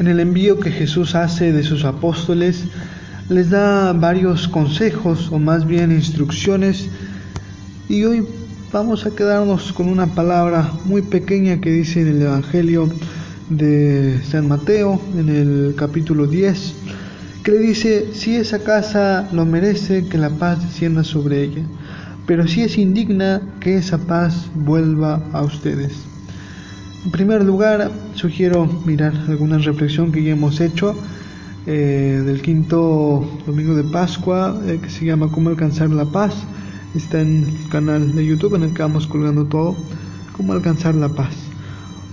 [0.00, 2.64] En el envío que Jesús hace de sus apóstoles,
[3.28, 6.88] les da varios consejos o más bien instrucciones
[7.86, 8.26] y hoy
[8.72, 12.88] vamos a quedarnos con una palabra muy pequeña que dice en el Evangelio
[13.50, 16.74] de San Mateo, en el capítulo 10,
[17.44, 21.62] que le dice, si esa casa lo merece, que la paz descienda sobre ella,
[22.26, 26.09] pero si es indigna, que esa paz vuelva a ustedes.
[27.02, 30.94] En primer lugar, sugiero mirar alguna reflexión que ya hemos hecho
[31.66, 36.34] eh, del quinto domingo de Pascua, eh, que se llama Cómo alcanzar la paz.
[36.94, 39.76] Está en el canal de YouTube en el que vamos colgando todo,
[40.36, 41.34] Cómo alcanzar la paz.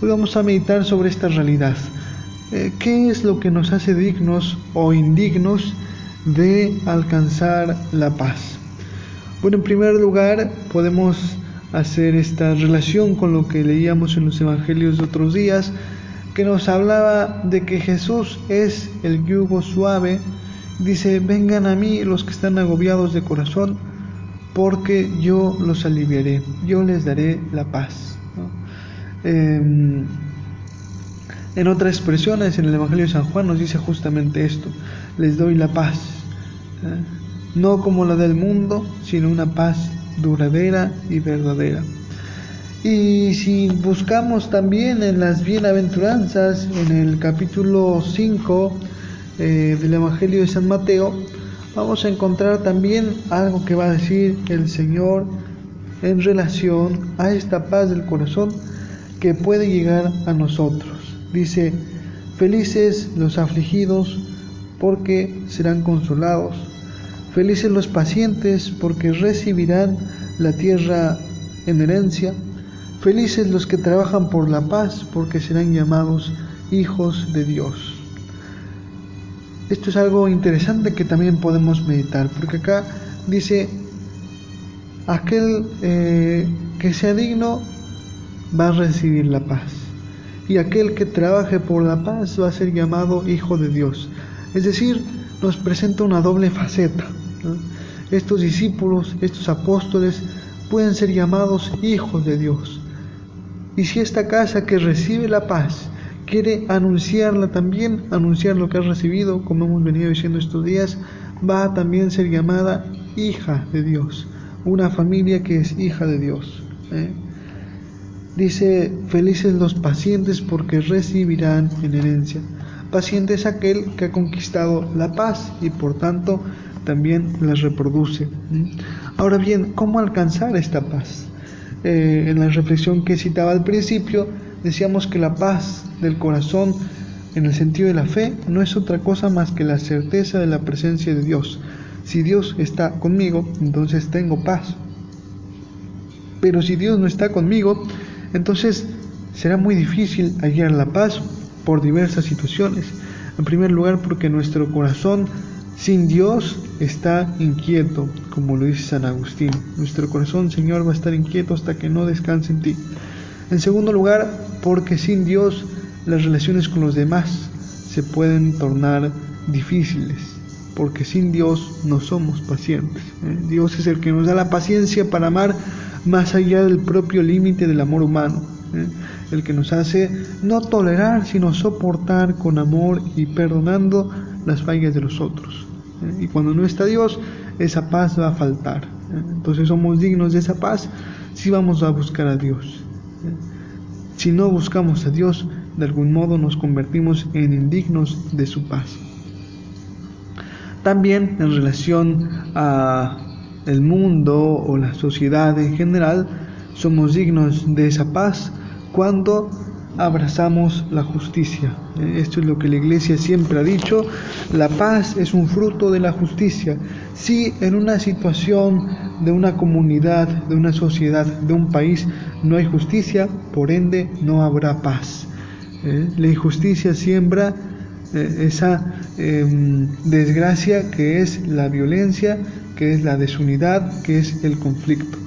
[0.02, 1.76] Hoy vamos a meditar sobre esta realidad.
[2.54, 5.74] Eh, ¿Qué es lo que nos hace dignos o indignos
[6.24, 8.58] de alcanzar la paz?
[9.42, 11.36] Bueno, en primer lugar, podemos
[11.78, 15.72] hacer esta relación con lo que leíamos en los evangelios de otros días,
[16.34, 20.20] que nos hablaba de que Jesús es el yugo suave.
[20.80, 23.78] Dice, vengan a mí los que están agobiados de corazón,
[24.54, 28.18] porque yo los aliviaré, yo les daré la paz.
[29.24, 30.06] Em,
[31.56, 34.70] en otras expresiones, en el Evangelio de San Juan nos dice justamente esto,
[35.18, 35.96] les doy la paz,
[36.84, 37.04] ¿eh?
[37.56, 41.84] no como la del mundo, sino una paz duradera y verdadera.
[42.84, 48.78] Y si buscamos también en las bienaventuranzas, en el capítulo 5
[49.40, 51.14] eh, del Evangelio de San Mateo,
[51.76, 55.26] vamos a encontrar también algo que va a decir el Señor
[56.02, 58.50] en relación a esta paz del corazón
[59.20, 60.98] que puede llegar a nosotros.
[61.34, 61.74] Dice,
[62.38, 64.20] felices los afligidos
[64.80, 66.56] porque serán consolados,
[67.38, 69.96] felices los pacientes porque recibirán
[70.40, 71.20] la tierra
[71.68, 72.34] en herencia,
[73.00, 76.34] felices los que trabajan por la paz porque serán llamados
[76.72, 77.94] hijos de Dios.
[79.70, 82.84] Esto es algo interesante que también podemos meditar, porque acá
[83.28, 83.70] dice,
[85.06, 86.48] aquel eh,
[86.80, 87.62] que sea digno
[88.60, 89.74] va a recibir la paz.
[90.50, 94.10] Y aquel que trabaje por la paz va a ser llamado hijo de Dios.
[94.56, 95.04] Es decir,
[95.40, 97.06] nos presenta una doble faceta.
[98.12, 100.22] Estos discípulos, estos apóstoles,
[100.70, 102.82] pueden ser llamados hijos de Dios.
[103.76, 105.90] Y si esta casa que recibe la paz
[106.26, 110.98] quiere anunciarla también, anunciar lo que ha recibido, como hemos venido diciendo estos días,
[111.48, 114.28] va a también ser llamada hija de Dios,
[114.66, 116.64] una familia que es hija de Dios.
[116.92, 117.12] ¿eh?
[118.36, 122.42] Dice, felices los pacientes porque recibirán en herencia.
[122.92, 126.42] Paciente es aquel que ha conquistado la paz y por tanto
[126.88, 128.30] también la reproduce.
[129.18, 131.28] Ahora bien, ¿cómo alcanzar esta paz?
[131.84, 134.30] Eh, en la reflexión que citaba al principio,
[134.64, 136.74] decíamos que la paz del corazón
[137.36, 140.48] en el sentido de la fe no es otra cosa más que la certeza de
[140.48, 141.60] la presencia de Dios.
[142.06, 144.74] Si Dios está conmigo, entonces tengo paz.
[146.40, 147.84] Pero si Dios no está conmigo,
[148.34, 148.88] entonces
[149.34, 151.22] será muy difícil hallar la paz
[151.66, 152.86] por diversas situaciones.
[153.38, 155.28] En primer lugar, porque nuestro corazón
[155.78, 159.52] sin Dios está inquieto, como lo dice San Agustín.
[159.78, 162.76] Nuestro corazón, Señor, va a estar inquieto hasta que no descanse en ti.
[163.52, 164.28] En segundo lugar,
[164.62, 165.66] porque sin Dios
[166.06, 167.50] las relaciones con los demás
[167.90, 169.12] se pueden tornar
[169.48, 170.18] difíciles,
[170.76, 173.04] porque sin Dios no somos pacientes.
[173.24, 173.38] ¿eh?
[173.48, 175.56] Dios es el que nos da la paciencia para amar
[176.06, 178.42] más allá del propio límite del amor humano,
[178.74, 178.88] ¿eh?
[179.32, 180.10] el que nos hace
[180.42, 184.12] no tolerar, sino soportar con amor y perdonando
[184.48, 185.68] las fallas de los otros.
[186.02, 186.24] ¿eh?
[186.24, 187.20] Y cuando no está Dios,
[187.60, 188.86] esa paz va a faltar.
[188.86, 189.22] ¿eh?
[189.36, 190.90] Entonces somos dignos de esa paz
[191.36, 192.82] si vamos a buscar a Dios.
[194.16, 195.48] Si no buscamos a Dios,
[195.78, 198.98] de algún modo nos convertimos en indignos de su paz.
[200.82, 203.18] También en relación a
[203.68, 206.28] el mundo o la sociedad en general,
[206.74, 208.52] somos dignos de esa paz
[208.94, 209.52] cuando
[209.98, 211.76] abrazamos la justicia.
[212.16, 214.06] Esto es lo que la Iglesia siempre ha dicho,
[214.54, 216.78] la paz es un fruto de la justicia.
[217.14, 218.88] Si en una situación
[219.22, 222.08] de una comunidad, de una sociedad, de un país
[222.44, 225.28] no hay justicia, por ende no habrá paz.
[225.84, 226.10] ¿Eh?
[226.18, 227.54] La injusticia siembra
[228.14, 232.38] eh, esa em, desgracia que es la violencia,
[232.76, 235.18] que es la desunidad, que es el conflicto.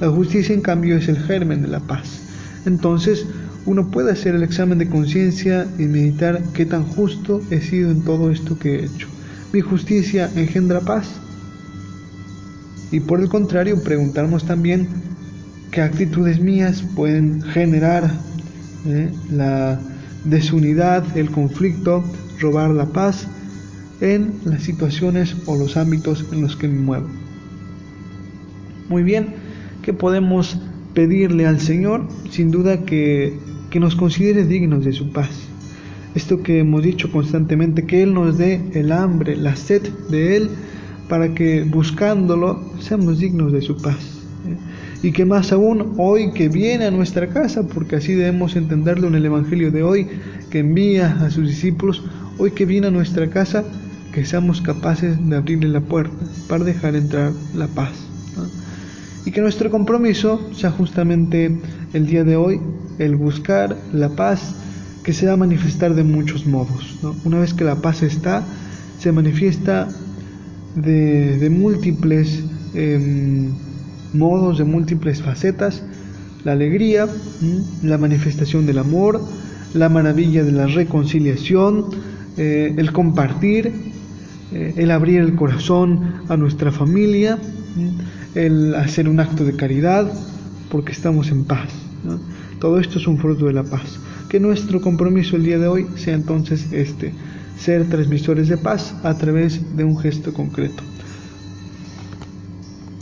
[0.00, 2.20] La justicia, en cambio, es el germen de la paz.
[2.66, 3.26] Entonces,
[3.66, 8.02] uno puede hacer el examen de conciencia y meditar qué tan justo he sido en
[8.02, 9.08] todo esto que he hecho.
[9.52, 11.08] ¿Mi justicia engendra paz?
[12.90, 14.88] Y por el contrario, preguntarnos también
[15.70, 18.10] qué actitudes mías pueden generar
[18.86, 19.78] eh, la
[20.24, 22.04] desunidad, el conflicto,
[22.40, 23.26] robar la paz
[24.00, 27.08] en las situaciones o los ámbitos en los que me muevo.
[28.88, 29.34] Muy bien,
[29.82, 30.58] ¿qué podemos
[30.94, 32.08] pedirle al Señor?
[32.30, 33.38] Sin duda que,
[33.70, 35.30] que nos considere dignos de su paz.
[36.14, 40.50] Esto que hemos dicho constantemente, que Él nos dé el hambre, la sed de Él,
[41.08, 44.22] para que buscándolo seamos dignos de su paz.
[44.46, 44.56] ¿eh?
[45.02, 49.14] Y que más aún hoy que viene a nuestra casa, porque así debemos entenderlo en
[49.14, 50.08] el Evangelio de hoy,
[50.50, 52.04] que envía a sus discípulos,
[52.38, 53.64] hoy que viene a nuestra casa,
[54.12, 56.16] que seamos capaces de abrirle la puerta
[56.48, 57.92] para dejar entrar la paz.
[59.24, 61.56] Y que nuestro compromiso sea justamente
[61.92, 62.60] el día de hoy,
[63.00, 64.54] el buscar la paz
[65.02, 66.98] que se va a manifestar de muchos modos.
[67.24, 68.44] Una vez que la paz está,
[68.98, 69.88] se manifiesta
[70.76, 72.44] de, múltiples
[72.74, 73.50] em,
[74.12, 75.82] modos, de múltiples facetas,
[76.44, 77.08] la alegría,
[77.82, 79.20] la manifestación del amor,
[79.72, 81.86] la maravilla de la reconciliación,
[82.36, 83.72] eh, el compartir,
[84.52, 87.38] eh, el abrir el corazón a nuestra familia,
[88.34, 90.12] el hacer un acto de caridad,
[90.70, 91.70] porque estamos en paz.
[92.60, 93.98] Todo esto es un fruto de la paz.
[94.28, 97.12] Que nuestro compromiso el día de hoy sea entonces este,
[97.58, 100.82] ser transmisores de paz a través de un gesto concreto.